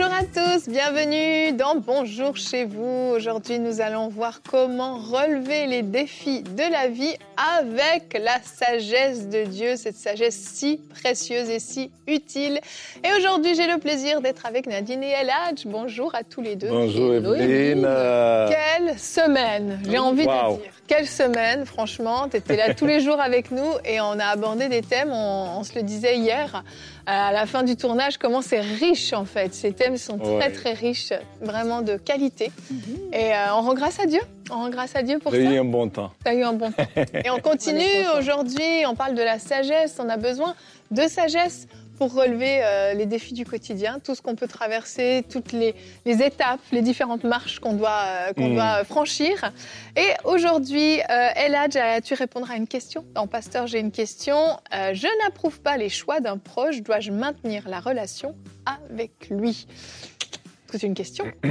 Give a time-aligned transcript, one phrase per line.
[0.00, 3.12] Bonjour à tous, bienvenue dans Bonjour chez vous.
[3.14, 7.14] Aujourd'hui, nous allons voir comment relever les défis de la vie
[7.58, 12.60] avec la sagesse de Dieu, cette sagesse si précieuse et si utile.
[13.04, 15.66] Et aujourd'hui, j'ai le plaisir d'être avec Nadine et Eladj.
[15.66, 16.70] Bonjour à tous les deux.
[16.70, 17.86] Bonjour Evelyne.
[18.48, 20.72] Quelle semaine, j'ai envie de dire.
[20.86, 22.26] Quelle semaine, franchement.
[22.28, 25.58] Tu étais là tous les jours avec nous et on a abordé des thèmes, on,
[25.58, 26.64] on se le disait hier,
[27.10, 29.52] à la fin du tournage, comment c'est riche en fait.
[29.52, 32.52] Ces thèmes sont très très riches, vraiment de qualité.
[33.12, 34.20] Et euh, on rend grâce à Dieu.
[34.50, 35.38] On rend grâce à Dieu pour ça.
[35.38, 36.12] J'ai eu un bon temps.
[36.22, 36.84] T'as eu un bon temps.
[37.24, 39.98] Et on continue aujourd'hui, on parle de la sagesse.
[39.98, 40.54] On a besoin
[40.92, 41.66] de sagesse
[42.00, 45.74] pour relever euh, les défis du quotidien, tout ce qu'on peut traverser, toutes les,
[46.06, 48.54] les, étapes, les différentes marches qu'on doit, euh, qu'on Mm.
[48.54, 49.52] doit franchir.
[49.98, 53.04] Et aujourd'hui, euh, Eladj, tu répondras à une question.
[53.14, 54.38] Dans Pasteur, j'ai une question.
[54.72, 56.80] Je n'approuve pas les choix d'un proche.
[56.80, 59.66] Dois-je maintenir la relation avec lui?
[60.78, 61.24] C'est une question.
[61.42, 61.48] tu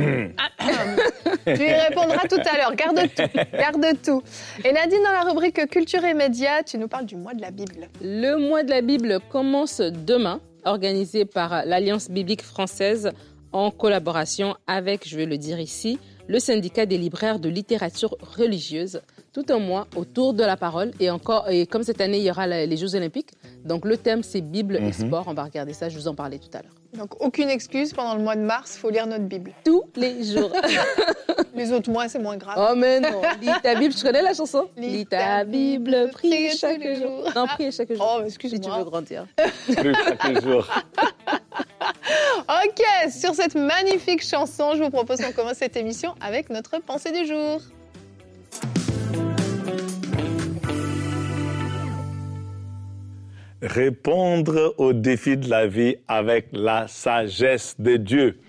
[1.52, 2.76] y répondras tout à l'heure.
[2.76, 3.40] Garde tout.
[3.54, 4.24] Garde tout.
[4.64, 7.52] Et Nadine, dans la rubrique Culture et médias, tu nous parles du mois de la
[7.52, 7.88] Bible.
[8.02, 13.12] Le mois de la Bible commence demain, organisé par l'Alliance biblique française
[13.52, 19.02] en collaboration avec, je vais le dire ici, le syndicat des libraires de littérature religieuse.
[19.34, 22.32] Tout un mois autour de la parole et encore et comme cette année il y
[22.32, 23.32] aura les Jeux Olympiques,
[23.66, 25.26] donc le thème c'est Bible et sport.
[25.28, 25.90] On va regarder ça.
[25.90, 26.74] Je vous en parlais tout à l'heure.
[26.98, 29.54] Donc aucune excuse pendant le mois de mars, faut lire notre Bible.
[29.66, 30.52] Tous les jours.
[31.56, 32.56] Les autres mois, c'est moins grave.
[32.58, 33.22] oh mais non.
[33.42, 33.94] Lis ta Bible.
[33.94, 34.70] Tu connais la chanson?
[34.78, 37.30] Lis ta Bible, prie prie chaque jour.
[37.36, 38.06] Non, prie chaque jour.
[38.08, 38.60] Oh, si excuse-moi.
[38.62, 39.26] tu veux grandir.
[39.66, 40.68] Plus chaque jour.
[42.50, 47.12] Ok, sur cette magnifique chanson, je vous propose qu'on commence cette émission avec notre pensée
[47.12, 47.62] du jour.
[53.62, 58.40] Répondre aux défis de la vie avec la sagesse de Dieu.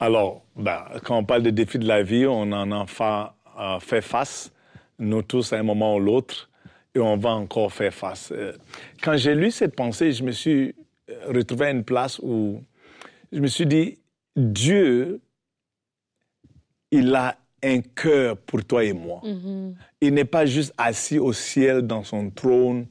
[0.00, 4.00] Alors, ben, quand on parle des défis de la vie, on en a euh, fait
[4.00, 4.50] face,
[4.98, 6.50] nous tous à un moment ou l'autre,
[6.96, 8.32] et on va encore faire face.
[8.32, 8.54] Euh,
[9.00, 10.74] Quand j'ai lu cette pensée, je me suis
[11.08, 12.60] euh, retrouvé à une place où
[13.32, 13.98] je me suis dit,
[14.36, 15.20] Dieu,
[16.90, 19.20] il a un cœur pour toi et moi.
[20.00, 22.86] Il n'est pas juste assis au ciel dans son trône,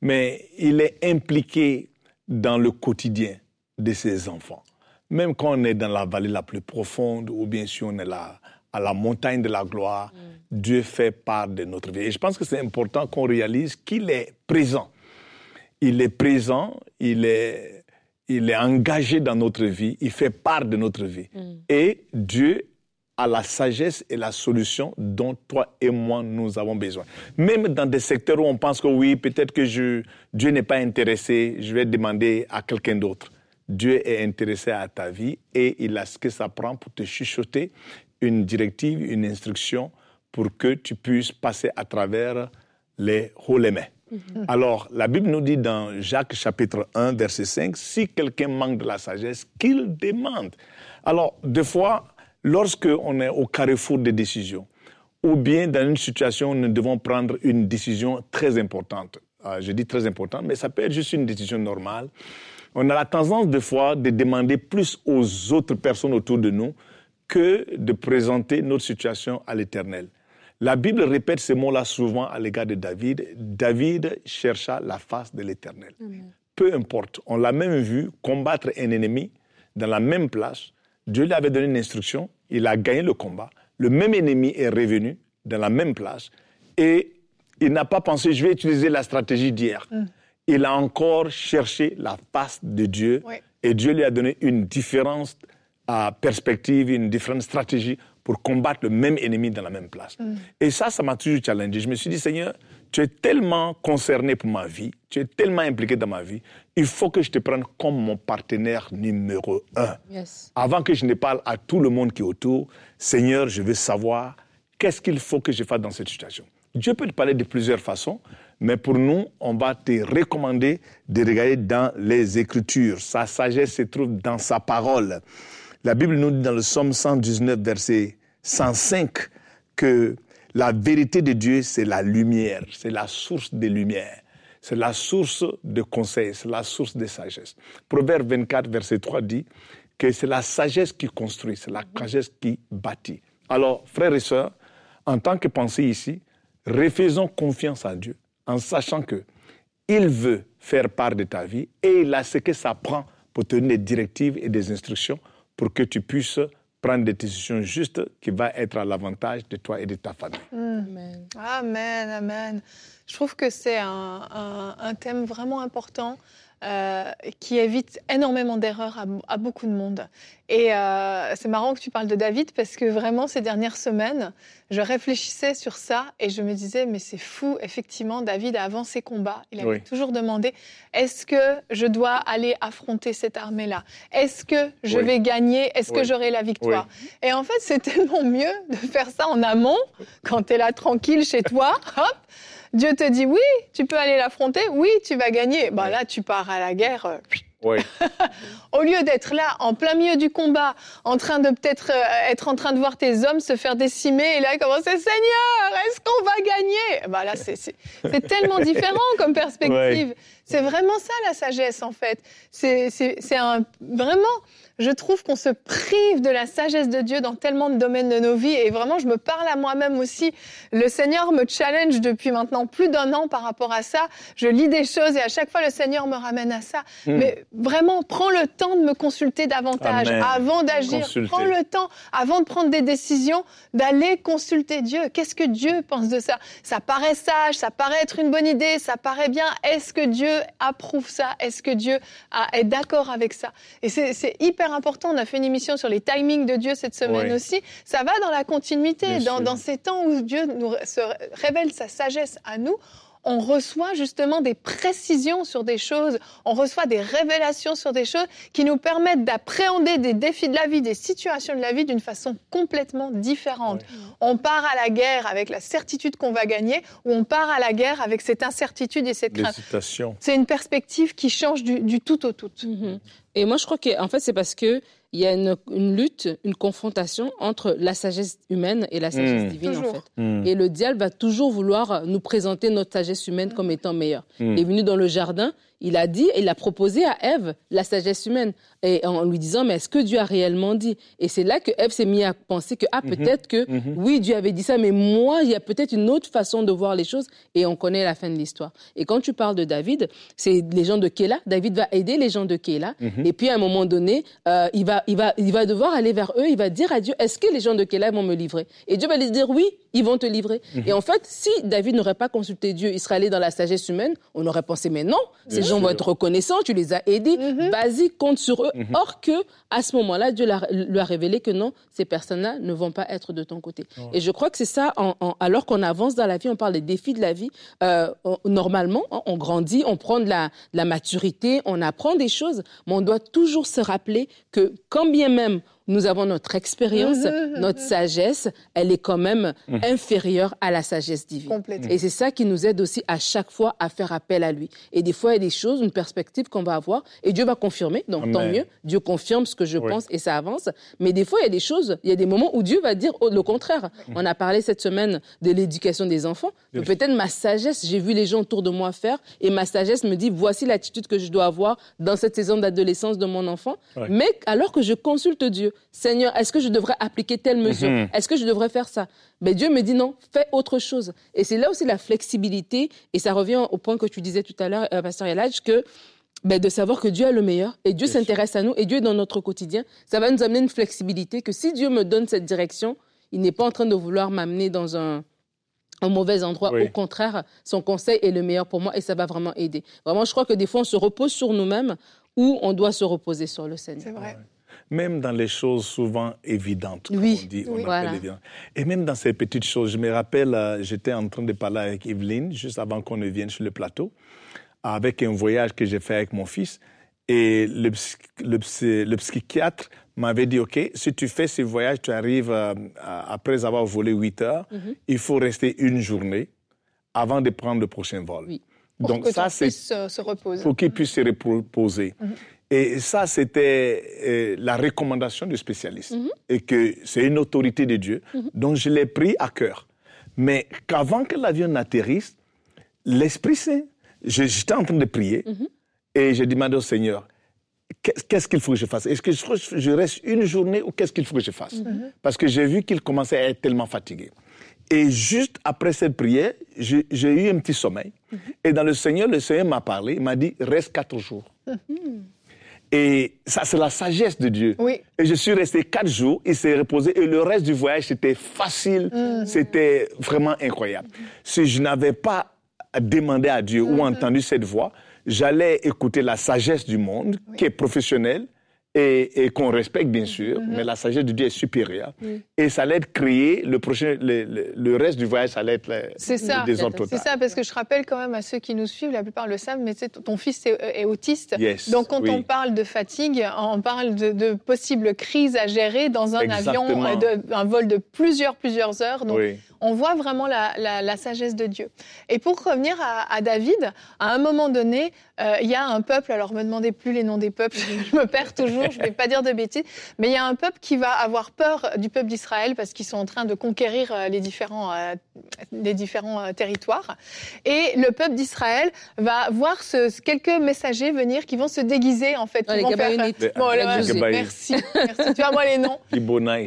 [0.00, 1.90] mais il est impliqué
[2.26, 3.36] dans le quotidien
[3.78, 4.62] de ses enfants.
[5.10, 8.04] Même quand on est dans la vallée la plus profonde, ou bien si on est
[8.04, 8.40] là,
[8.72, 10.12] à la montagne de la gloire,
[10.50, 12.00] Dieu fait part de notre vie.
[12.00, 14.90] Et je pense que c'est important qu'on réalise qu'il est présent.
[15.80, 17.77] Il est présent, il est,
[18.28, 21.28] il est engagé dans notre vie, il fait part de notre vie.
[21.68, 22.68] Et Dieu
[23.16, 27.04] a la sagesse et la solution dont toi et moi nous avons besoin.
[27.36, 30.02] Même dans des secteurs où on pense que oui, peut-être que je,
[30.32, 33.32] Dieu n'est pas intéressé, je vais demander à quelqu'un d'autre.
[33.68, 37.02] Dieu est intéressé à ta vie et il a ce que ça prend pour te
[37.02, 37.72] chuchoter
[38.20, 39.90] une directive, une instruction
[40.30, 42.50] pour que tu puisses passer à travers
[42.98, 43.86] les hauts les mains.
[44.46, 48.84] Alors, la Bible nous dit dans Jacques chapitre 1, verset 5, si quelqu'un manque de
[48.84, 50.54] la sagesse, qu'il demande.
[51.04, 52.08] Alors, des fois,
[52.42, 54.66] lorsque on est au carrefour des décisions,
[55.22, 59.72] ou bien dans une situation où nous devons prendre une décision très importante, euh, je
[59.72, 62.08] dis très importante, mais ça peut être juste une décision normale,
[62.74, 66.74] on a la tendance des fois de demander plus aux autres personnes autour de nous
[67.26, 70.08] que de présenter notre situation à l'Éternel.
[70.60, 73.26] La Bible répète ces mots-là souvent à l'égard de David.
[73.36, 75.92] David chercha la face de l'Éternel.
[76.56, 79.30] Peu importe, on l'a même vu combattre un ennemi
[79.76, 80.72] dans la même place.
[81.06, 83.50] Dieu lui avait donné une instruction, il a gagné le combat.
[83.78, 86.30] Le même ennemi est revenu dans la même place
[86.76, 87.12] et
[87.60, 89.88] il n'a pas pensé, je vais utiliser la stratégie d'hier.
[90.48, 93.34] Il a encore cherché la face de Dieu Oui.
[93.62, 95.36] et Dieu lui a donné une différente
[95.90, 100.18] euh, perspective, une différente stratégie pour combattre le même ennemi dans la même place.
[100.60, 101.80] Et ça, ça m'a toujours challengé.
[101.80, 102.52] Je me suis dit, Seigneur,
[102.92, 106.42] tu es tellement concerné pour ma vie, tu es tellement impliqué dans ma vie,
[106.76, 109.96] il faut que je te prenne comme mon partenaire numéro un.
[110.10, 110.52] Yes.
[110.54, 113.72] Avant que je ne parle à tout le monde qui est autour, Seigneur, je veux
[113.72, 114.36] savoir
[114.78, 116.44] qu'est-ce qu'il faut que je fasse dans cette situation.
[116.74, 118.20] Dieu peut te parler de plusieurs façons,
[118.60, 123.00] mais pour nous, on va te recommander de regarder dans les Écritures.
[123.00, 125.22] Sa sagesse se trouve dans sa parole.
[125.82, 128.17] La Bible nous dit dans le psaume 119, verset
[128.48, 129.28] 105,
[129.76, 130.16] que
[130.54, 134.22] la vérité de Dieu, c'est la lumière, c'est la source des lumières.
[134.60, 137.54] c'est la source de conseil, c'est la source de sagesse.
[137.88, 139.44] Proverbe 24, verset 3 dit
[139.96, 143.22] que c'est la sagesse qui construit, c'est la sagesse qui bâtit.
[143.48, 144.52] Alors, frères et sœurs,
[145.06, 146.20] en tant que pensée ici,
[146.66, 148.16] refaisons confiance à Dieu
[148.46, 149.22] en sachant que
[149.88, 153.46] il veut faire part de ta vie et il a ce que ça prend pour
[153.46, 155.18] te donner des directives et des instructions
[155.56, 156.40] pour que tu puisses
[156.80, 160.40] prendre des décisions justes qui vont être à l'avantage de toi et de ta famille.
[160.52, 161.26] Amen.
[161.36, 162.60] Amen, amen.
[163.06, 166.18] Je trouve que c'est un, un, thème vraiment important
[166.64, 170.08] euh, qui évite énormément d'erreurs à, beaucoup de monde.
[170.48, 174.32] Et euh, c'est marrant que tu parles de David parce que vraiment ces dernières semaines,
[174.70, 179.02] je réfléchissais sur ça et je me disais mais c'est fou, effectivement, David avant ses
[179.02, 180.52] combats, il avait toujours demandé
[180.94, 183.84] est-ce que je dois aller affronter cette armée-là?
[184.10, 185.70] Est-ce que je vais gagner?
[185.76, 186.88] Est-ce que j'aurai la victoire?
[187.22, 189.78] Et en fait, c'est tellement mieux de faire ça en amont
[190.24, 192.16] quand tu es là tranquille chez toi, hop
[192.72, 193.40] Dieu te dit oui,
[193.72, 195.70] tu peux aller l'affronter, oui, tu vas gagner.
[195.70, 197.06] Bah là, tu pars à la guerre.
[197.06, 197.18] Euh,
[197.62, 197.78] oui.
[198.72, 200.74] Au lieu d'être là, en plein milieu du combat,
[201.04, 204.36] en train de peut-être euh, être en train de voir tes hommes se faire décimer,
[204.36, 207.08] et là, commencer Seigneur, est-ce qu'on va gagner?
[207.08, 207.74] Bah là, c'est
[208.28, 210.14] tellement différent comme perspective.
[210.44, 212.20] C'est vraiment ça la sagesse, en fait.
[212.50, 214.22] C'est un vraiment
[214.78, 218.20] je trouve qu'on se prive de la sagesse de Dieu dans tellement de domaines de
[218.20, 218.54] nos vies.
[218.54, 220.32] Et vraiment, je me parle à moi-même aussi.
[220.72, 224.06] Le Seigneur me challenge depuis maintenant plus d'un an par rapport à ça.
[224.36, 226.84] Je lis des choses et à chaque fois, le Seigneur me ramène à ça.
[227.06, 227.16] Hmm.
[227.16, 231.08] Mais vraiment, prends le temps de me consulter davantage avant d'agir.
[231.26, 235.08] Prends le temps, avant de prendre des décisions, d'aller consulter Dieu.
[235.12, 236.38] Qu'est-ce que Dieu pense de ça?
[236.62, 239.46] Ça paraît sage, ça paraît être une bonne idée, ça paraît bien.
[239.64, 241.30] Est-ce que Dieu approuve ça?
[241.40, 241.98] Est-ce que Dieu
[242.52, 243.52] est d'accord avec ça?
[243.82, 245.10] Et c'est hyper important.
[245.12, 247.60] On a fait une émission sur les timings de Dieu cette semaine aussi.
[247.84, 251.00] Ça va dans la continuité, dans, dans, ces temps où Dieu nous se
[251.34, 252.76] révèle sa sagesse à nous
[253.28, 258.26] on reçoit justement des précisions sur des choses, on reçoit des révélations sur des choses
[258.52, 262.00] qui nous permettent d'appréhender des défis de la vie, des situations de la vie d'une
[262.00, 263.82] façon complètement différente.
[264.20, 267.58] On part à la guerre avec la certitude qu'on va gagner ou on part à
[267.58, 269.60] la guerre avec cette incertitude et cette crainte.
[270.20, 272.50] C'est une perspective qui change du, tout au tout.
[272.62, 272.98] Mm-hmm.
[273.38, 274.80] Et moi, je crois qu'en fait, c'est parce que
[275.12, 275.56] il y a une,
[275.96, 279.48] lutte, une confrontation entre la sagesse humaine et la sagesse hmm.
[279.48, 280.02] divine, en fait.
[280.16, 280.46] Hmm.
[280.46, 284.24] Et le diable va toujours vouloir nous présenter notre sagesse humaine comme étant meilleure.
[284.38, 284.52] Hmm.
[284.52, 287.84] Il est venu dans le jardin, il a dit, il a proposé à Ève la
[287.84, 288.52] sagesse humaine,
[288.82, 290.96] et en lui disant, mais est-ce que Dieu a réellement dit?
[291.18, 293.16] Et c'est là que Ève s'est mise à penser que, ah, mhm.
[293.16, 293.94] peut-être que, mhm.
[293.96, 296.72] oui, Dieu avait dit ça, mais moi, il y a peut-être une autre façon de
[296.72, 298.72] voir les choses, et on connaît la fin de l'histoire.
[298.96, 302.28] Et quand tu parles de David, c'est les gens de Kéla, David va aider les
[302.28, 303.26] gens de Kéla, mhm.
[303.26, 306.12] et puis à un moment donné, euh, il, va, il, va, il va devoir aller
[306.12, 308.34] vers eux, il va dire à Dieu, est-ce que les gens de Kéla vont me
[308.34, 308.66] livrer?
[308.86, 310.60] Et Dieu va lui dire, oui, ils vont te livrer.
[310.86, 313.88] Et en fait, si David n'aurait pas consulté Dieu, il serait allé dans la sagesse
[313.88, 315.18] humaine, on aurait pensé, mais non,
[315.48, 317.70] ces gens vont être reconnaissants tu les as aidés, mm-hmm.
[317.70, 318.70] vas-y, compte sur eux.
[318.74, 318.94] Mm-hmm.
[318.94, 322.90] Or que, à ce moment-là, Dieu lui a révélé que non, ces personnes-là ne vont
[322.90, 323.84] pas être de ton côté.
[324.12, 324.92] Et je crois que c'est ça,
[325.40, 327.50] alors qu'on avance dans la vie, on parle des défis de la vie,
[327.82, 328.12] euh,
[328.44, 332.62] normalement, hein, on grandit, on prend de la, de la maturité, on apprend des choses,
[332.86, 337.24] mais on doit toujours se rappeler que quand bien même nous avons notre expérience, mhm,
[337.54, 337.88] mhm, notre mhm.
[337.88, 341.62] sagesse, elle est quand même inférieure à la sagesse divine.
[341.88, 344.68] Et c'est ça qui nous aide aussi à chaque fois à faire appel à lui.
[344.92, 347.44] Et des fois, il y a des choses, une perspective qu'on va avoir, et Dieu
[347.44, 350.68] va confirmer, donc tant mieux, Dieu confirme ce que je pense et ça avance.
[351.00, 352.80] Mais des fois, il y a des choses, il y a des moments où Dieu
[352.82, 353.90] va dire le contraire.
[354.14, 356.52] On a parlé cette semaine de l'éducation des enfants.
[356.72, 360.14] Peut-être ma sagesse, j'ai vu les gens autour de moi faire, et ma sagesse me
[360.14, 363.76] dit, voici l'attitude que je dois avoir dans cette saison d'adolescence de mon enfant.
[364.08, 367.90] Mais alors que je consulte Dieu, Seigneur, est-ce que je devrais appliquer telle mesure?
[367.90, 368.08] Mhm.
[368.12, 369.08] Est-ce que je devrais faire ça?
[369.40, 371.12] Mais Dieu me dit non, fais autre chose.
[371.34, 374.56] Et c'est là aussi la flexibilité, et ça revient au point que tu disais tout
[374.58, 375.84] à l'heure, euh, Pasteur Yalaj, que
[376.44, 378.98] ben, de savoir que Dieu est le meilleur et Dieu s'intéresse à nous et Dieu
[378.98, 382.28] est dans notre quotidien, ça va nous amener une flexibilité que si Dieu me donne
[382.28, 382.96] cette direction,
[383.32, 385.24] il n'est pas en train de vouloir m'amener dans un,
[386.00, 386.70] mauvais endroit.
[386.72, 389.82] Au contraire, son conseil est le meilleur pour moi et ça va vraiment aider.
[390.06, 391.96] Vraiment, je crois que des fois, on se repose sur nous-mêmes
[392.36, 394.04] ou on doit se reposer sur le Seigneur.
[394.04, 394.38] C'est vrai
[394.90, 398.14] même dans les choses souvent évidentes, oui, on dit, on voilà.
[398.74, 401.80] Et même dans ces petites choses, je me rappelle, euh, j'étais en train de parler
[401.80, 404.12] avec Evelyne juste avant qu'on ne vienne sur le plateau,
[404.82, 406.80] avec un voyage que j'ai fait avec mon fils.
[407.28, 407.90] Et le,
[408.40, 413.84] le, psychiatre m'avait dit, OK, si tu fais ce voyage, tu arrives euh, après avoir
[413.84, 414.94] volé 8 heures, mhm.
[415.06, 416.48] il faut rester une journée
[417.12, 418.46] avant de prendre le prochain vol.
[418.48, 418.62] Oui.
[418.98, 420.62] Pour Donc que ça, c'est se repose.
[420.62, 422.14] Pour qu'il puisse se reposer.
[422.20, 422.34] Mhm.
[422.70, 426.12] Et ça, c'était euh, la recommandation du spécialiste.
[426.12, 426.28] Mhm.
[426.48, 428.22] Et que c'est une autorité de Dieu.
[428.34, 428.50] Mhm.
[428.54, 429.86] Donc, je l'ai pris à cœur.
[430.36, 432.36] Mais qu'avant que l'avion n'atterrisse,
[433.04, 433.82] l'Esprit Saint
[434.24, 435.44] J'étais en train de prier
[436.12, 437.28] et j'ai demandé au Seigneur,
[438.02, 439.06] qu'est- qu'est-ce qu'il faut que je fasse?
[439.06, 441.76] Est-ce que je, reste une journée ou qu'est-ce qu'il faut que je fasse?
[442.20, 444.30] Parce que j'ai vu qu'il commençait à être tellement fatigué.
[444.90, 448.10] Et juste après cette prière, j'ai j'ai eu un petit sommeil.
[448.64, 451.44] Et dans le Seigneur, le Seigneur m'a parlé, il m'a dit, reste quatre jours.
[452.90, 454.76] Et ça, c'est la sagesse de Dieu.
[454.78, 455.00] Oui.
[455.18, 458.34] Et je suis resté quatre jours, il s'est reposé et le reste du voyage, c'était
[458.34, 459.10] facile,
[459.46, 461.08] c'était vraiment incroyable.
[461.44, 462.54] Si je n'avais pas
[462.98, 464.92] demandé à Dieu ou entendu cette voix,
[465.26, 468.46] j'allais écouter la sagesse du monde, qui est professionnelle
[468.94, 472.12] et, et qu'on respecte bien sûr, mais la sagesse de Dieu est supérieure.
[472.56, 475.74] Et ça allait être créé, le, prochain, le, le- le reste du voyage, ça allait
[475.74, 476.64] être le, ça.
[476.64, 477.18] désordre total.
[477.18, 479.46] C'est ça, parce que je rappelle quand même à ceux qui nous suivent, la plupart
[479.46, 481.54] le savent, mais ton fils est, est autiste.
[481.58, 482.30] Yes, Donc quand oui.
[482.30, 486.88] on parle de fatigue, on parle de, de possibles crises à gérer dans un avion,
[486.88, 487.06] Exactement.
[487.06, 489.24] euh, de- un vol de plusieurs, plusieurs heures.
[489.26, 489.56] Donc Oui.
[489.80, 491.88] on voit vraiment la, la- la sagesse de Dieu.
[492.28, 496.00] Et pour revenir à, à David, à un moment donné, euh, il y a un
[496.00, 497.76] peuple, alors me demandez plus les noms des peuples,
[498.10, 499.82] je me perds toujours, je vais pas dire de bêtises,
[500.18, 503.06] mais il y a un peuple qui va avoir peur du peuple d'Israël parce qu'ils
[503.06, 505.14] sont en train de conquérir euh, les différents, euh,
[505.72, 507.16] les différents euh, territoires.
[507.64, 512.46] Et le peuple d'Israël va voir ce, quelques messagers venir qui vont se déguiser en
[512.46, 512.64] fait.
[512.68, 513.10] Ah, les vont faire-.
[513.10, 513.96] Les- Bon, là,
[514.30, 515.34] merci, merci.
[515.34, 515.98] Tu vois moi les noms.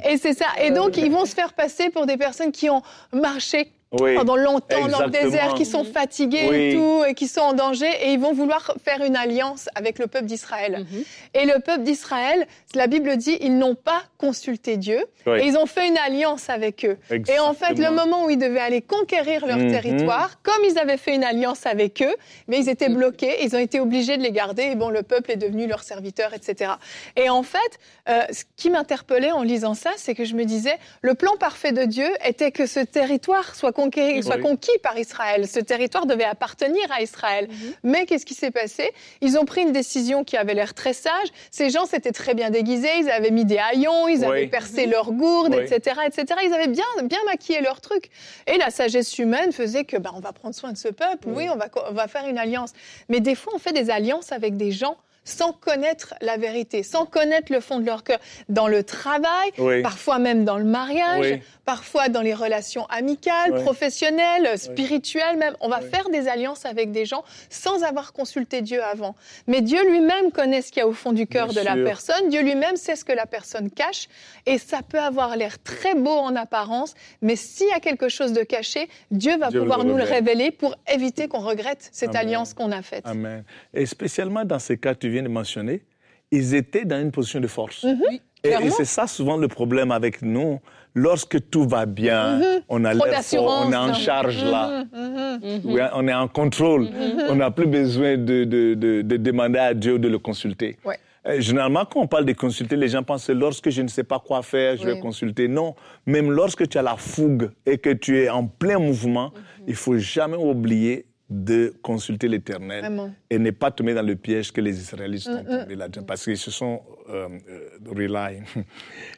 [0.06, 0.46] Et c'est ça.
[0.62, 2.82] Et donc, ils vont se faire passer pour des personnes qui ont
[3.14, 4.16] marché Oui.
[4.16, 6.56] pendant longtemps dans le désert, qui sont fatiguées Oui.
[6.58, 10.00] et tout, et qui sont en danger, et ils vont vouloir faire une alliance avec
[10.00, 10.86] le peuple d'Israël.
[10.90, 11.04] Mhm.
[11.34, 15.40] Et le peuple d'Israël, la Bible dit, ils n'ont pas consulté Dieu, Oui.
[15.42, 16.98] et ils ont fait une alliance avec eux.
[17.12, 19.72] Et en fait, le moment où ils devaient aller conquérir leur Mhm.
[19.72, 22.16] territoire, comme ils avaient fait une alliance avec eux,
[22.48, 25.32] mais ils étaient bloqués, ils ont été obligés de les garder, et bon, le peuple
[25.32, 26.72] est devenu leur serviteur, etc.
[27.18, 27.60] Et en fait,
[28.08, 31.74] euh, ce qui m'interpellait en lisant ça, c'est que je me disais, le plan parfait
[31.74, 35.48] de Dieu était que ce territoire soit conquis, soit conquis par Israël.
[35.48, 37.48] Ce territoire devait appartenir à Israël.
[37.84, 38.92] Mais qu'est-ce qui s'est passé?
[39.22, 41.28] Ils ont pris une décision qui avait l'air très sage.
[41.52, 45.12] Ces gens s'étaient très bien déguisés, ils avaient mis des haillons, ils avaient percé leurs
[45.12, 45.64] gourdes, Oui.
[45.64, 46.26] etc., etc.
[46.46, 48.10] Ils avaient bien, bien maquillé leur truc.
[48.48, 51.48] Et la sagesse humaine faisait que, ben, on va prendre soin de ce peuple, oui,
[51.50, 52.72] on va, on va faire une alliance.
[53.10, 57.06] Mais des fois, on fait des alliances avec des gens sans connaître la vérité, sans
[57.06, 59.82] connaître le fond de leur cœur, dans le travail, Oui.
[59.84, 61.42] parfois même dans le mariage, Oui.
[61.64, 63.62] parfois dans les relations amicales, Oui.
[63.62, 65.56] professionnelles, spirituelles même.
[65.62, 69.16] On va faire des alliances avec des gens sans avoir consulté Dieu avant.
[69.48, 71.76] Mais Dieu lui-même connaît ce qu'il y a au fond du cœur Bien de la
[71.84, 72.30] personne.
[72.30, 74.08] Dieu lui-même sait ce que la personne cache.
[74.48, 78.34] Et ça peut avoir l'air très beau en apparence, mais s'il y a quelque chose
[78.34, 82.10] de caché, Dieu va Dieu le pouvoir nous le révéler pour éviter qu'on regrette cette
[82.16, 82.22] Amen.
[82.28, 83.04] alliance qu'on a faite.
[83.06, 83.44] Amen.
[83.74, 85.84] Et spécialement dans ces cas tu viens de mentionner,
[86.32, 87.84] ils étaient dans une position de force.
[87.84, 88.02] Mhm.
[88.44, 90.60] Et, c'est ça souvent le problème avec nous.
[90.96, 93.02] Lorsque tout va bien, on a Mhm.
[93.06, 94.84] L'air fort, on est en d'assurance, charge là.
[94.92, 95.62] Mhm, mhm.
[95.66, 96.90] Oui, on est en contrôle.
[97.30, 100.78] On n'a plus besoin de, de- de- de demander à Dieu de le consulter.
[100.84, 100.98] Ouais.
[101.28, 104.04] Euh, Généralement, quand on parle de consulter, les gens pensent que lorsque je ne sais
[104.04, 105.48] pas quoi faire, je vais consulter.
[105.48, 105.76] Non,
[106.08, 109.66] même lorsque tu as la fougue et que tu es en plein mouvement, Mhm.
[109.68, 112.84] il faut jamais oublier de consulter l'Éternel
[113.30, 116.38] et ne pas tomber dans le piège que les Israélites sont tombés là-dedans parce qu'ils
[116.38, 118.42] se sont euh, euh, rely.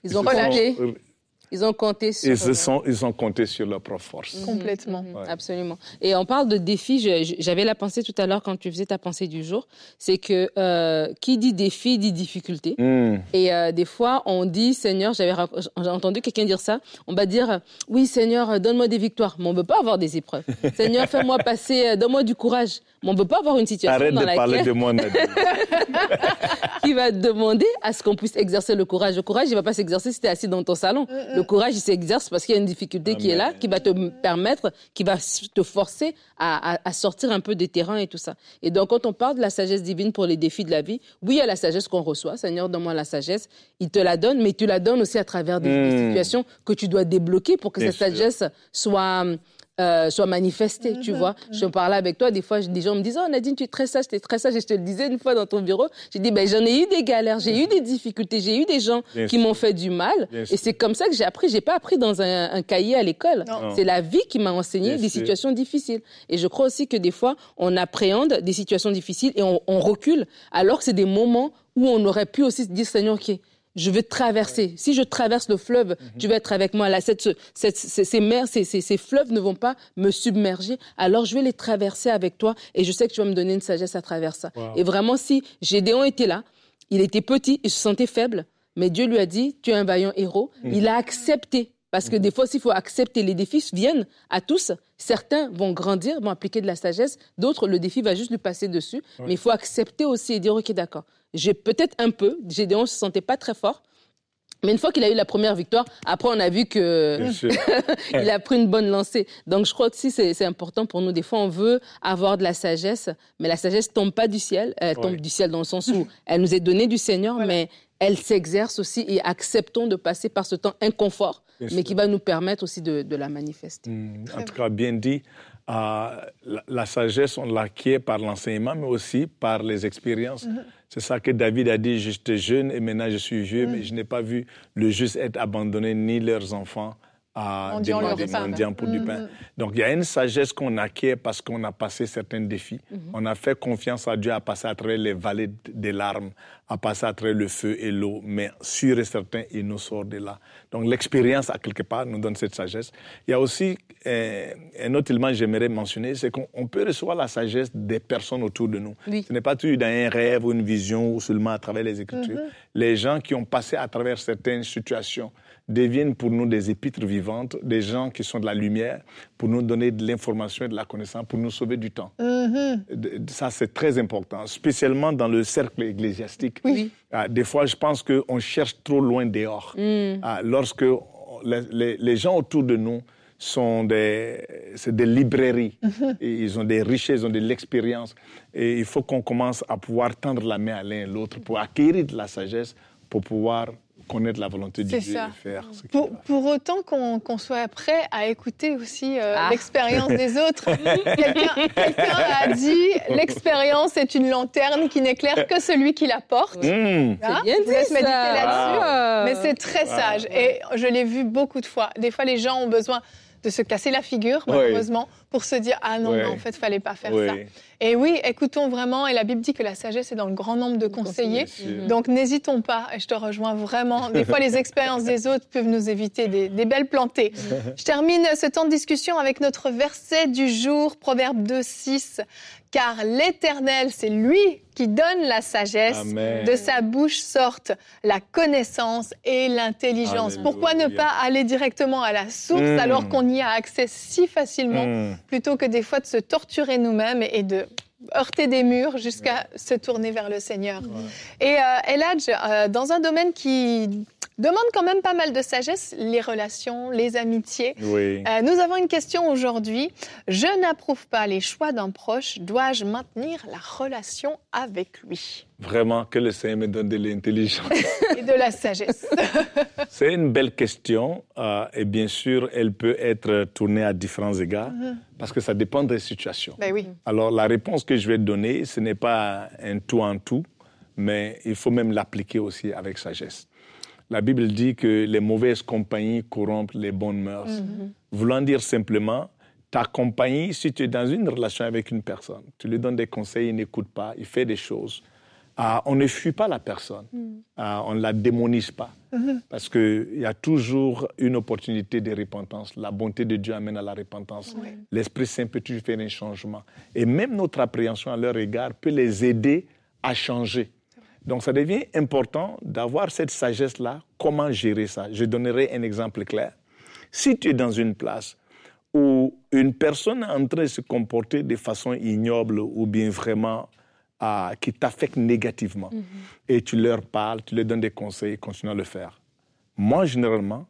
[0.04, 0.76] Ils ont sont- compté.
[1.54, 2.32] Ils ont compté sur.
[2.32, 4.36] Ils se sont, ils ont compté sur leur propre force.
[4.44, 5.06] Complètement.
[5.14, 5.30] Ouais.
[5.30, 5.78] Absolument.
[6.02, 7.00] Et on parle de défi.
[7.38, 9.68] J'avais la pensée tout à l'heure quand tu faisais ta pensée du jour.
[10.00, 12.74] C'est que euh, qui dit défi dit difficulté.
[12.80, 13.18] Hmm.
[13.34, 15.34] Et euh, des fois, on dit, Seigneur, j'avais
[15.76, 19.58] entendu quelqu'un dire ça, on va dire, oui, Seigneur, donne-moi des victoires, mais on ne
[19.58, 20.44] veut pas avoir des épreuves.
[20.76, 23.94] Seigneur, fais-moi passer, euh, donne-moi du courage, mais on ne veut pas avoir une situation
[24.02, 25.12] Arrête dans de parler laquelle de moi, Nadine.
[26.84, 29.16] qui va demander à ce qu'on puisse exercer le courage.
[29.16, 31.08] Le courage, il ne va pas s'exercer si tu es assis dans ton salon.
[31.36, 33.80] Le courage, il s'exerce parce qu'il y a une difficulté qui est là, qui va
[33.80, 33.90] te
[34.22, 35.16] permettre, qui va
[35.54, 38.36] te forcer à, à- à sortir un peu des terrains et tout ça.
[38.62, 41.00] Et donc, quand on parle de la sagesse divine pour les défis de la vie,
[41.22, 42.38] oui, il y a la sagesse qu'on reçoit.
[42.38, 43.48] Seigneur, donne-moi la sagesse.
[43.80, 46.08] Il te la donne, mais tu la donnes aussi à travers des, des Mm.
[46.10, 48.18] situations que tu dois débloquer pour que Bien cette sûr.
[48.32, 49.26] sagesse soit
[49.80, 51.36] euh, soit manifestée, tu vois.
[51.52, 53.88] Je parlais avec toi, des fois, des gens me disent, oh Nadine, tu es très
[53.88, 55.88] sage, tu es très sage, et je te le disais une fois dans ton bureau,
[56.12, 58.80] j'ai dit, ben, j'en ai eu des galères, j'ai eu des difficultés, j'ai eu des
[58.80, 61.50] gens Bien qui m'ont fait du mal, Bien et c'est comme ça que j'ai appris,
[61.50, 63.46] j'ai pas appris dans un, un cahier à l'école.
[63.76, 65.22] C'est la vie qui m'a enseigné Bien des sûr.
[65.22, 66.02] situations difficiles.
[66.30, 69.80] Et je crois aussi que des fois, on appréhende des situations difficiles et on, on
[69.80, 73.32] recule, alors que c'est des moments où on aurait pu aussi se dire, Seigneur, ok,
[73.76, 74.74] je veux traverser.
[74.78, 76.20] Si je traverse le fleuve, Mhm.
[76.20, 76.90] tu vas être avec moi.
[76.90, 80.78] Là, cette, cette- ces, ces mers, ces, ces- ces fleuves ne vont pas me submerger.
[80.98, 83.54] Alors, je vais les traverser avec toi et je sais que tu vas me donner
[83.56, 84.52] une sagesse à travers ça.
[84.56, 84.74] Wow.
[84.76, 86.44] Et vraiment, si Gédéon était là,
[86.90, 89.84] il était petit, il se sentait faible, mais Dieu lui a dit, tu es un
[89.86, 90.52] vaillant héros.
[90.64, 90.74] Mhm.
[90.74, 94.72] Il a accepté Parce que des fois, s'il faut accepter, les défis viennent à tous.
[94.98, 97.20] Certains vont grandir, vont appliquer de la sagesse.
[97.38, 99.04] D'autres, le défi va juste lui passer dessus.
[99.20, 101.04] Mais il faut accepter aussi et dire, OK, d'accord.
[101.36, 103.84] J'ai peut-être un peu, Gédéon ne se sentait pas très fort.
[104.64, 107.20] Mais une fois qu'il a eu la première victoire, après on a vu que
[108.14, 109.28] il a pris une bonne lancée.
[109.46, 111.12] Donc je crois que si c'est important pour nous.
[111.12, 113.10] Des fois on veut avoir de la sagesse,
[113.40, 114.74] mais la sagesse tombe pas du ciel.
[114.78, 117.70] Elle tombe du ciel dans le sens où elle nous est donnée du Seigneur, mais
[118.00, 122.20] elle s'exerce aussi et acceptons de passer par ce temps inconfort, mais qui va nous
[122.20, 123.90] permettre aussi de, la manifester.
[123.90, 125.22] Mmh, en tout cas, bien dit.
[125.70, 126.10] Euh,
[126.68, 130.46] la, sagesse, on l'acquiert par l'enseignement, mais aussi par les expériences.
[130.46, 130.60] Mmh.
[130.94, 133.84] C'est ça que David a dit, j'étais jeune et maintenant je suis vieux, mais mm.
[133.84, 136.96] je n'ai pas vu le juste être abandonné ni leurs enfants
[137.36, 139.28] à demander mendiants pour du mm, pain.
[139.58, 142.80] Donc il y a une sagesse qu'on acquiert parce qu'on a passé certains défis.
[142.92, 142.98] Mm-hmm.
[143.14, 146.30] On a fait confiance à Dieu à passer à travers les vallées des larmes,
[146.68, 150.06] à passer à travers le feu et l'eau, mais sûr et certain, il nous sort
[150.06, 150.40] de là.
[150.72, 152.92] Donc l'expérience, à quelque part, nous donne cette sagesse.
[153.28, 157.16] Il y a aussi euh, un autre élément que j'aimerais mentionner, c'est qu'on peut recevoir
[157.16, 158.96] la sagesse des personnes autour de nous.
[159.08, 162.00] Ce n'est pas toujours dans un rêve ou une vision ou seulement à travers les
[162.00, 162.38] Écritures.
[162.38, 162.52] Mm-hmm.
[162.76, 165.32] Les gens qui ont passé à travers certaines situations,
[165.74, 169.02] deviennent pour nous des épîtres vivantes, des gens qui sont de la lumière,
[169.38, 172.12] pour nous donner de l'information et de la connaissance, pour nous sauver du temps.
[172.20, 173.30] Mm-hmm.
[173.30, 176.60] Ça, c'est très important, spécialement dans le cercle ecclésiastique.
[176.64, 176.92] Oui.
[177.12, 179.76] Ah, des fois, je pense qu'on cherche trop loin dehors.
[179.78, 180.20] Mm.
[180.22, 180.86] Ah, lorsque
[181.44, 183.02] les, gens autour de nous
[183.38, 184.46] sont des,
[184.88, 185.78] des librairies.
[185.84, 186.16] Mm-hmm.
[186.22, 188.16] ils ont des richesses, ils ont de l'expérience.
[188.54, 191.60] Et il faut qu'on commence à pouvoir tendre la main à l'un et l'autre pour
[191.60, 192.76] acquérir de la sagesse,
[193.10, 193.68] pour pouvoir
[194.08, 198.28] connaître la volonté de Dieu et faire ce pour, pour autant qu'on soit prêt à
[198.28, 199.50] écouter aussi euh, ah.
[199.50, 200.66] l'expérience des autres.
[201.16, 206.64] Quelqu'un a dit l'expérience est une lanterne qui n'éclaire que celui qui la porte.
[206.64, 207.18] Mmh.
[207.22, 207.42] Hein?
[207.44, 209.26] bien dit, méditer là-dessus.
[209.26, 210.26] Mais c'est très sage.
[210.26, 211.90] Et je l'ai vu beaucoup de fois.
[211.98, 213.02] Des fois, les gens ont besoin
[213.44, 216.80] de se casser la figure, malheureusement, pour se dire Ah non, non, en fait, fallait
[216.80, 217.34] pas faire ça.
[217.82, 219.08] Et oui, écoutons vraiment.
[219.08, 221.46] Et la Bible dit que la sagesse est dans le grand nombre de conseillers.
[221.88, 222.88] Donc n'hésitons pas.
[222.96, 224.12] Et je te rejoins vraiment.
[224.12, 227.34] Des fois, les expériences des autres peuvent nous éviter des, des belles plantées.
[227.76, 232.22] Je termine ce temps de discussion avec notre verset du jour, Proverbe 2, 6
[232.74, 234.40] car l'Éternel, c'est lui
[234.74, 236.04] qui donne la sagesse.
[236.08, 240.38] De sa bouche sortent la connaissance et l'intelligence.
[240.38, 242.80] Pourquoi ne pas aller directement à la source hmm.
[242.80, 245.18] alors qu'on y a accès si facilement, hmm.
[245.28, 247.66] Plutôt que des fois de se torturer nous-mêmes et de
[248.16, 250.82] heurter des murs jusqu'à se tourner vers le Seigneur.
[251.40, 254.06] Et euh, Eladj, euh, dans un domaine qui
[254.38, 257.76] demande quand même pas mal de sagesse, les relations, les amitiés.
[257.82, 258.24] Oui.
[258.28, 259.92] Euh, nous avons une question aujourd'hui.
[260.28, 262.40] Je n'approuve pas les choix d'un proche.
[262.40, 265.46] Dois-je maintenir la relation avec lui?
[265.60, 267.72] Vraiment, que le Seigneur me donne de l'intelligence.
[268.18, 269.08] et de la sagesse.
[269.90, 271.24] C'est une belle question.
[271.38, 274.72] Euh, et bien sûr, elle peut être tournée à différents égards.
[274.72, 274.98] Mhm.
[275.18, 276.56] Parce que ça dépend des situations.
[276.60, 276.88] Ben oui.
[277.06, 280.44] Alors, la réponse que je vais donner, ce n'est pas un tout en tout,
[280.98, 283.48] mais il faut même l'appliquer aussi avec sagesse.
[284.10, 287.62] La Bible dit que les mauvaises compagnies corrompent les bonnes mœurs.
[287.62, 287.94] Mhm.
[288.12, 289.30] Voulant dire simplement,
[289.72, 293.08] ta compagnie, si tu es dans une relation avec une personne, tu lui donnes des
[293.08, 295.02] conseils, il n'écoute pas, il fait des choses.
[295.56, 297.42] Ah, on ne fuit pas la personne, mhm.
[297.58, 299.42] ah, on ne la démonise pas, mhm.
[299.50, 302.76] parce qu'il y a toujours une opportunité de repentance.
[302.76, 304.56] La bonté de Dieu amène à la repentance.
[304.92, 306.64] L'Esprit Saint peut toujours faire un changement.
[306.96, 309.68] Et même notre appréhension à leur égard peut les aider
[310.02, 310.72] à changer.
[311.26, 315.08] Donc ça devient important d'avoir cette sagesse-là, comment gérer ça?
[315.12, 316.54] Je donnerai un exemple clair.
[317.12, 318.38] Si tu es dans une place
[318.94, 323.70] où une personne est en train de se comporter de façon ignoble ou bien vraiment
[324.20, 326.04] ah, qui t'affecte négativement, mhm.
[326.48, 329.22] et tu leur parles, tu leur donnes des conseils, continue à le faire.
[329.76, 330.66] Moi, généralement,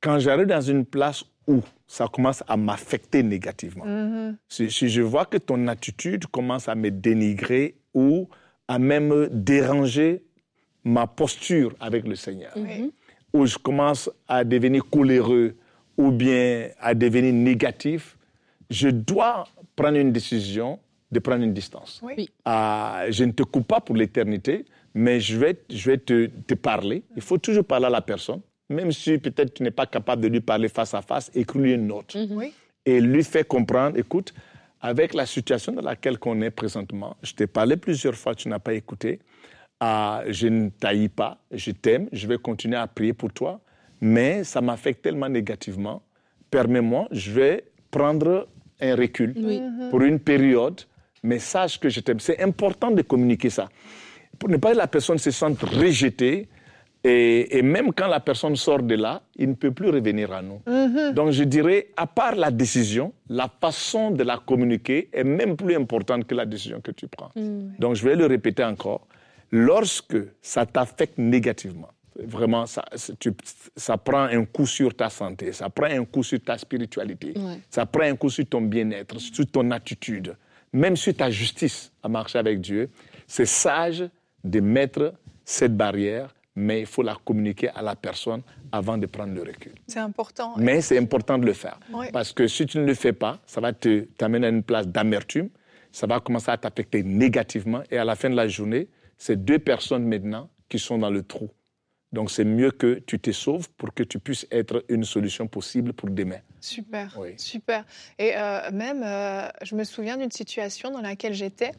[0.00, 4.36] quand j'arrive dans une place où ça commence à m'affecter négativement, mhm.
[4.48, 8.28] si, si, je vois que ton attitude commence à me dénigrer ou
[8.68, 10.22] à même déranger
[10.84, 12.52] ma posture avec le Seigneur.
[13.32, 15.56] Où je commence à devenir coléreux
[15.96, 18.16] ou bien à devenir négatif,
[18.70, 20.78] je dois prendre une décision
[21.10, 22.02] de prendre une distance.
[22.44, 26.54] Ah, je ne te coupe pas pour l'éternité, mais je vais, je vais te, te,
[26.54, 27.02] parler.
[27.16, 30.28] Il faut toujours parler à la personne, même si peut-être tu n'es pas capable de
[30.28, 32.14] lui parler face à face, écris-lui une note.
[32.14, 32.50] Mhm.
[32.84, 34.32] Et lui faire comprendre, écoute,
[34.80, 37.16] avec la situation dans laquelle on est présentement.
[37.22, 39.20] Je t'ai parlé plusieurs fois, tu n'as pas écouté.
[39.80, 43.60] Ah, je ne taillis pas, je t'aime, je vais continuer à prier pour toi,
[44.00, 46.02] mais ça m'affecte tellement négativement.
[46.50, 48.48] Permets-moi, je vais prendre
[48.80, 49.90] un recul mhm.
[49.90, 50.80] pour une période,
[51.22, 52.20] mais sache que je t'aime.
[52.20, 53.68] C'est important de communiquer ça.
[54.38, 56.48] Pour ne pas que la personne se sente rejetée,
[57.04, 60.60] Et, même quand la personne sort de là, il ne peut plus revenir à nous.
[60.66, 61.12] Mhm.
[61.14, 65.76] Donc je dirais, à part la décision, la façon de la communiquer est même plus
[65.76, 67.30] importante que la décision que tu prends.
[67.36, 67.76] Mm.
[67.78, 69.06] Donc je vais le répéter encore.
[69.52, 72.84] Lorsque ça t'affecte négativement, vraiment, ça,
[73.18, 73.32] tu,
[73.76, 77.60] ça prend un coup sur ta santé, ça prend un coup sur ta spiritualité, Ouais.
[77.70, 80.36] ça prend un coup sur ton bien-être, sur ton attitude,
[80.72, 82.90] même sur ta justice à marcher avec Dieu.
[83.26, 84.04] C'est sage
[84.44, 88.42] de mettre cette barrière, mais il faut la communiquer à la personne
[88.72, 89.72] avant de prendre le recul.
[89.86, 90.54] C'est important.
[90.58, 91.78] Mais c'est important de le faire.
[91.92, 92.06] Oui.
[92.12, 94.86] Parce que si tu ne le fais pas, ça va te t'amener à une place
[94.88, 95.48] d'amertume,
[95.92, 99.58] ça va commencer à t'affecter négativement et à la fin de la journée, c'est deux
[99.58, 101.48] personnes maintenant qui sont dans le trou.
[102.12, 105.92] Donc c'est mieux que tu te sauves pour que tu puisses être une solution possible
[105.92, 106.38] pour demain.
[106.60, 107.34] Super, Oui.
[107.36, 107.84] super.
[108.18, 111.72] Et euh, même, euh, je me souviens d'une situation dans laquelle j'étais,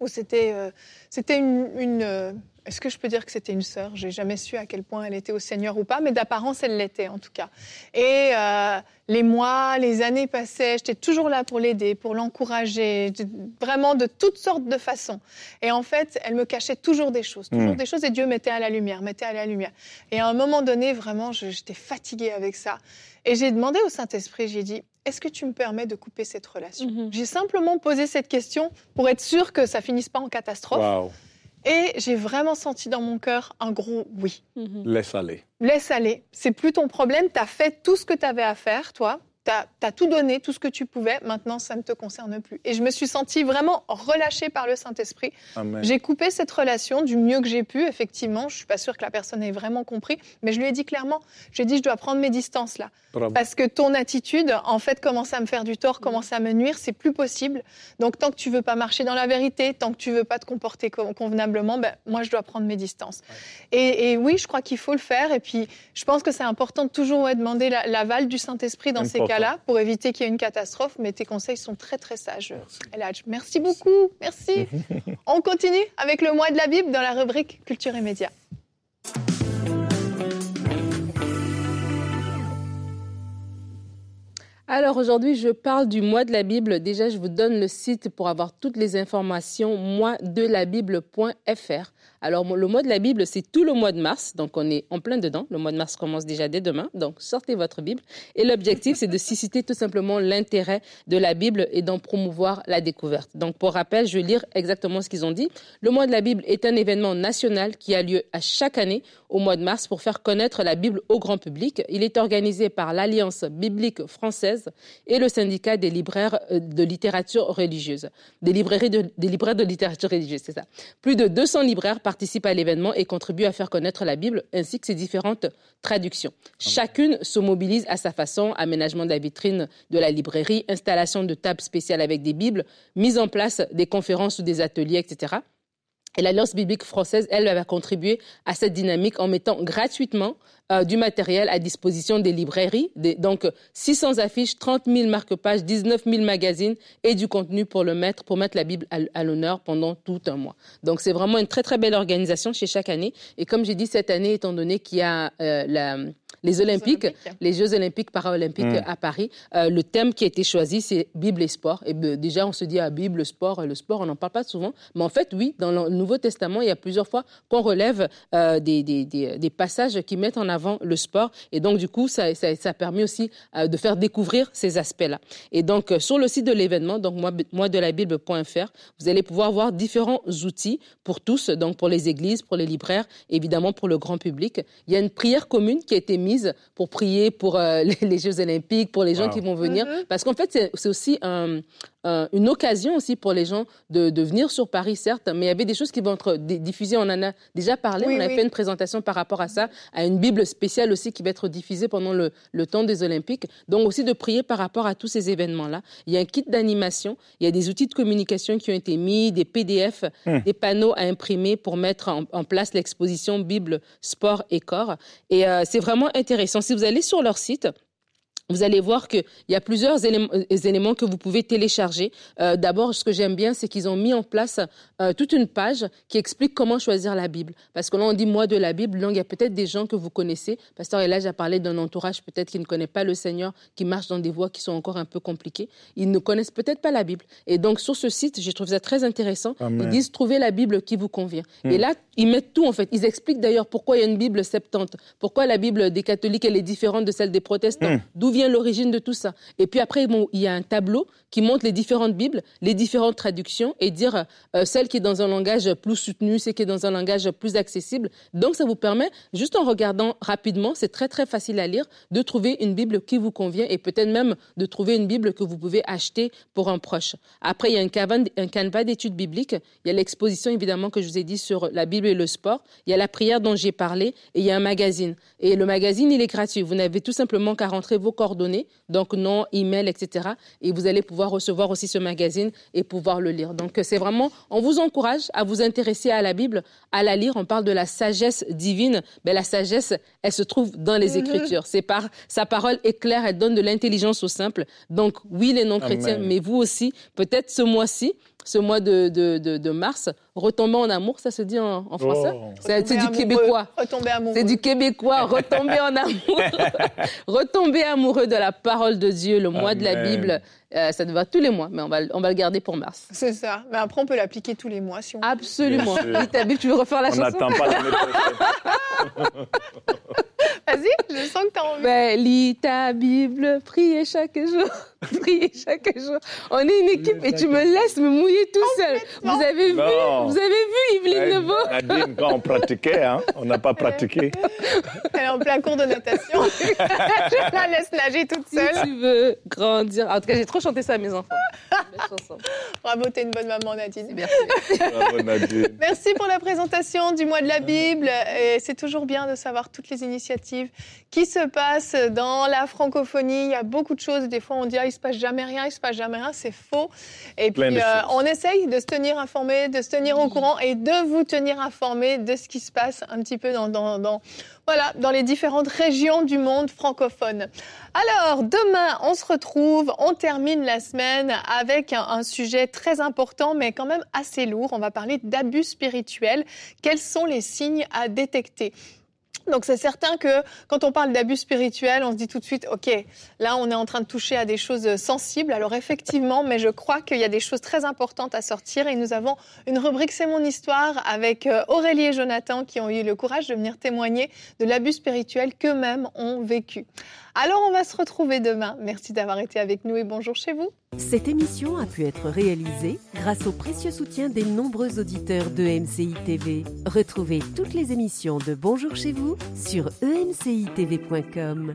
[0.00, 0.70] où c'était euh,
[1.10, 1.68] c'était une...
[1.78, 2.40] une,
[2.70, 3.90] est-ce que je peux dire que c'était une sœur?
[3.96, 6.76] J'ai jamais su à quel point elle était au Seigneur ou pas, mais d'apparence, elle
[6.76, 7.48] l'était en tout cas.
[7.94, 8.78] Et euh,
[9.08, 13.12] les mois, les années passaient, j'étais toujours là pour l'aider, pour l'encourager,
[13.60, 15.18] vraiment de toutes sortes de façons.
[15.62, 17.76] Et en fait, elle me cachait toujours des choses, toujours Mm.
[17.76, 19.72] des choses, et Dieu mettait à la lumière, mettait à la lumière.
[20.12, 22.78] Et à un moment donné, vraiment, j'étais fatiguée avec ça.
[23.24, 26.46] Et j'ai demandé au Saint-Esprit, j'ai dit, est-ce que tu me permets de couper cette
[26.46, 26.86] relation?
[26.88, 27.12] Mhm.
[27.12, 31.10] J'ai simplement posé cette question pour être sûre que ça finisse pas en catastrophe.
[31.64, 34.42] Et j'ai vraiment senti dans mon cœur un gros oui.
[34.56, 34.82] Mhm.
[34.86, 35.44] laisse aller.
[35.60, 38.54] Laisse aller, c'est plus ton problème, tu as fait tout ce que tu avais à
[38.54, 39.20] faire, toi.
[39.80, 42.60] Tu as, tout donné, tout ce que tu pouvais, maintenant ça ne te concerne plus.
[42.64, 45.32] Et je me suis sentie vraiment relâchée par le Saint-Esprit.
[45.82, 48.48] J'ai coupé cette relation du mieux que j'ai pu, effectivement.
[48.48, 50.84] Je suis pas sûre que la personne ait vraiment compris, mais je lui ai dit
[50.84, 51.20] clairement,
[51.52, 52.90] j'ai dit je dois prendre mes distances là.
[53.12, 53.32] Bravo.
[53.32, 56.52] Parce que ton attitude, en fait, commence à me faire du tort, commence à me
[56.52, 57.64] nuire, c'est plus possible.
[57.98, 60.38] Donc, tant que tu veux pas marcher dans la vérité, tant que tu veux pas
[60.38, 63.22] te comporter co- convenablement, ben, moi, je dois prendre mes distances.
[63.72, 65.32] Et, et oui, je crois qu'il faut le faire.
[65.32, 68.92] Et puis, je pense que c'est important de toujours ouais, demander la- l'aval du Saint-Esprit
[68.92, 69.34] dans ces Important.
[69.66, 70.96] Pour éviter qu'il y ait une catastrophe.
[70.98, 72.54] Mais tes conseils sont très, très sages,
[72.92, 73.22] Eladj.
[73.26, 74.10] Merci beaucoup.
[74.20, 74.66] Merci.
[75.26, 78.30] On continue avec le mois de la Bible dans la rubrique Culture et Médias.
[84.72, 86.78] Alors aujourd'hui, je parle du mois de la Bible.
[86.78, 91.92] Déjà, je vous donne le site pour avoir toutes les informations moisdelabible.fr.
[92.22, 94.84] Alors le mois de la Bible, c'est tout le mois de mars, donc on est
[94.90, 95.46] en plein dedans.
[95.50, 98.02] Le mois de mars commence déjà dès demain, donc sortez votre Bible.
[98.36, 102.80] Et l'objectif, c'est de susciter tout simplement l'intérêt de la Bible et d'en promouvoir la
[102.80, 103.30] découverte.
[103.34, 105.48] Donc pour rappel, je vais lire exactement ce qu'ils ont dit.
[105.80, 109.02] Le mois de la Bible est un événement national qui a lieu à chaque année
[109.30, 111.82] au mois de mars pour faire connaître la Bible au grand public.
[111.88, 114.68] Il est organisé par l'Alliance biblique française
[115.06, 118.10] et le syndicat des libraires euh, de littérature religieuse.
[118.42, 120.64] Des librairies de, libraires de littérature religieuse, c'est ça.
[121.00, 124.80] Plus de 200 libraires participent à l'événement et contribuent à faire connaître la Bible ainsi
[124.80, 125.46] que ses différentes
[125.80, 126.32] traductions.
[126.58, 131.34] Chacune se mobilise à sa façon, aménagement de la vitrine de la librairie, installation de
[131.34, 132.64] tables spéciales avec des Bibles,
[132.96, 135.36] mise en place des conférences ou des ateliers, etc.
[136.18, 140.36] Et l'Alliance biblique française, elle, va contribuer à cette dynamique en mettant gratuitement
[140.72, 142.90] euh, du matériel à disposition des librairies.
[142.96, 148.24] Donc, 600 affiches, 30 000 marque-pages, 19 000 magazines et du contenu pour le mettre,
[148.24, 150.56] pour mettre la Bible à l'honneur pendant tout un mois.
[150.82, 153.14] Donc, c'est vraiment une très, très belle organisation chez chaque année.
[153.38, 155.96] Et comme j'ai dit, cette année, étant donné qu'il y a euh, la-
[156.42, 157.32] les Olympiques, Olympiques.
[157.40, 158.82] les Jeux Olympiques Paralympiques Mm.
[158.86, 161.82] à Paris, euh, le thème qui a été choisi, c'est Bible et sport.
[161.86, 164.44] Et ben, déjà, on se dit, ah, Bible, sport, le sport, on n'en parle pas
[164.44, 164.72] souvent.
[164.94, 168.08] Mais en fait, oui, dans le Nouveau Testament, il y a plusieurs fois qu'on relève
[168.34, 171.30] euh, des, des, des, des passages qui mettent en avant le sport.
[171.52, 174.78] Et donc, du coup, ça, ça, ça a permis aussi euh, de faire découvrir ces
[174.78, 175.20] aspects-là.
[175.52, 179.08] Et donc, euh, sur le site de l'événement, donc moi, moi de la Bible.fr, vous
[179.08, 183.72] allez pouvoir voir différents outils pour tous, donc pour les églises, pour les libraires, évidemment
[183.72, 184.60] pour le grand public.
[184.86, 186.29] Il y a une prière commune qui a été mise
[186.74, 189.30] pour prier pour euh, les, les Jeux Olympiques, pour les gens Wow.
[189.30, 189.86] qui vont venir.
[189.86, 190.04] Mhm.
[190.08, 191.60] Parce qu'en fait, c'est aussi un-
[192.04, 195.48] un- une occasion aussi pour les gens de, de venir sur Paris, certes, mais il
[195.48, 196.96] y avait des choses qui vont être di- diffusées.
[196.96, 198.06] On en a déjà parlé.
[198.06, 198.34] Oui, on a oui.
[198.36, 201.48] fait une présentation par rapport à ça, à une Bible spéciale aussi qui va être
[201.48, 203.46] diffusée pendant le, le temps des Olympiques.
[203.68, 205.82] Donc aussi de prier par rapport à tous ces événements-là.
[206.06, 208.74] Il y a un kit d'animation, il y a des outils de communication qui ont
[208.74, 213.80] été mis, des PDF, des panneaux à imprimer pour mettre en, en place l'exposition Bible,
[214.00, 214.96] sport et corps.
[215.28, 216.60] Et euh, c'est vraiment intéressant.
[216.60, 217.68] Si vous allez sur leur site,
[218.50, 222.12] vous allez voir qu'il y a plusieurs éléments, euh, éléments, que vous pouvez télécharger.
[222.40, 224.60] Euh, D'abord, ce que j'aime bien, c'est qu'ils ont mis en place
[225.00, 227.54] euh, toute une page qui explique comment choisir la Bible.
[227.72, 229.66] Parce que là, on dit moi de la Bible, donc il y a peut-être des
[229.66, 230.58] gens que vous connaissez.
[230.76, 234.08] Pasteur Elijah a parlé d'un entourage peut-être qui ne connaît pas le Seigneur, qui marche
[234.08, 235.68] dans des voies qui sont encore un peu compliquées.
[235.96, 237.24] Ils ne connaissent peut-être pas la Bible.
[237.46, 239.54] Et donc, sur ce site, je trouve ça très intéressant.
[239.60, 239.82] Amen.
[239.84, 241.42] Ils disent trouver la Bible qui vous convient.
[241.64, 242.88] Et là, ils mettent tout en fait.
[242.92, 246.44] Ils expliquent d'ailleurs pourquoi il y a une Bible septante, pourquoi la Bible des catholiques
[246.44, 248.00] elle est différente de celle des protestants, mmh.
[248.14, 249.34] d'où vient l'origine de tout ça.
[249.58, 253.16] Et puis après, il y a un tableau qui montre les différentes Bibles, les différentes
[253.16, 254.26] traductions et dire
[254.56, 257.30] euh, celle qui est dans un langage plus soutenu, celle qui est dans un langage
[257.30, 258.10] plus accessible.
[258.34, 262.22] Donc ça vous permet, juste en regardant rapidement, c'est très très facile à lire, de
[262.22, 265.58] trouver une Bible qui vous convient et peut-être même de trouver une Bible que vous
[265.58, 267.16] pouvez acheter pour un proche.
[267.40, 269.56] Après, il y a un canevas, d'études bibliques.
[269.84, 272.26] Il y a l'exposition évidemment que je vous ai dit sur la Bible et le
[272.26, 272.62] sport.
[272.86, 275.16] Il y a la prière dont j'ai parlé et il y a un magazine.
[275.38, 276.62] Et le magazine, il est gratuit.
[276.62, 280.30] Vous n'avez tout simplement qu'à rentrer vos coordonnées, donc nom, email, etc.
[280.62, 283.54] Et vous allez pouvoir recevoir aussi ce magazine et pouvoir le lire.
[283.54, 286.62] Donc c'est vraiment, on vous encourage à vous intéresser à la Bible,
[286.92, 287.32] à la lire.
[287.36, 289.02] On parle de la sagesse divine.
[289.24, 291.26] Mais la sagesse, elle se trouve dans les mhm.
[291.26, 291.66] Écritures.
[291.66, 294.64] C'est par sa parole est claire, elle donne de l'intelligence aux simples.
[294.88, 298.14] Donc oui, les non-chrétiens, mais vous aussi, peut-être ce mois-ci,
[298.44, 301.98] ce mois de, de, de, de, mars, retomber en amour, ça se dit en, en
[301.98, 302.52] français oh.
[302.60, 303.66] C'est du québécois.
[303.76, 304.34] Retomber amoureux.
[304.36, 306.40] C'est du québécois, retomber en amour.
[307.26, 310.40] retomber amoureux de la parole de Dieu, le mois de la Bible.
[310.72, 313.08] Euh, ça va tous les mois, mais on va, on va le garder pour mars.
[313.10, 313.64] C'est ça.
[313.72, 315.96] Mais après, on peut l'appliquer tous les mois si on Absolument.
[316.30, 319.46] ta Bible, tu veux refaire la on chanson n'attend pas l'année prochaine.
[320.68, 321.82] Vas-y, je sens que tu as envie.
[321.82, 324.68] Ben, lis ta Bible, priez chaque jour.
[325.20, 326.18] priez chaque jour.
[326.50, 328.98] On est une équipe et tu me laisses me mouiller tout seul.
[329.22, 333.58] Vous avez vu, vous avez vu Yveline Lebeau Nadine, quand on pratiquait, hein, on n'a
[333.58, 334.32] pas pratiqué.
[335.14, 336.42] Elle est en plein cours de natation.
[336.44, 338.74] je la laisse nager toute seule.
[338.74, 340.08] Si tu veux grandir.
[340.08, 341.36] En tout cas, j'ai trop chanté ça à mes enfants.
[342.82, 344.08] Bravo, t'es une bonne maman, Nadine.
[344.14, 344.78] Merci.
[344.78, 345.68] Bravo, Nadine.
[345.78, 348.08] Merci pour la présentation du mois de la Bible.
[348.58, 350.68] C'est toujours bien de savoir toutes les initiatives
[351.10, 353.44] qui se passent dans la francophonie.
[353.46, 354.28] Il y a beaucoup de choses.
[354.28, 356.30] Des fois, on dit ah, il se passe jamais rien, il se passe jamais rien.
[356.32, 356.90] C'est faux.
[357.36, 360.74] Et puis, euh, on essaye de se tenir informé, de se tenir au courant et
[360.74, 364.20] de vous tenir informé de ce qui se passe un petit peu dans, dans, dans
[364.66, 367.48] voilà, dans les différentes régions du monde francophone.
[367.94, 373.54] Alors, demain, on se retrouve, on termine la semaine avec un, un, sujet très important,
[373.54, 374.68] mais quand même assez lourd.
[374.72, 376.44] On va parler d'abus spirituels.
[376.82, 378.72] Quels sont les signes à détecter?
[379.50, 382.66] Donc c'est certain que quand on parle d'abus spirituel, on se dit tout de suite,
[382.70, 382.90] OK,
[383.38, 385.52] là on est en train de toucher à des choses sensibles.
[385.52, 388.96] Alors effectivement, mais je crois qu'il y a des choses très importantes à sortir et
[388.96, 389.36] nous avons
[389.66, 393.48] une rubrique C'est mon histoire avec euh, Aurélie et Jonathan qui ont eu le courage
[393.48, 396.86] de venir témoigner de l'abus spirituel qu'eux-mêmes ont vécu.
[397.34, 398.76] Alors on va se retrouver demain.
[398.80, 400.70] Merci d'avoir été avec nous et bonjour chez vous.
[400.98, 406.14] Cette émission a pu être réalisée grâce au précieux soutien des nombreux auditeurs de MCI
[406.24, 406.64] TV.
[406.86, 411.74] Retrouvez toutes les émissions de Bonjour chez vous sur emcitv.com.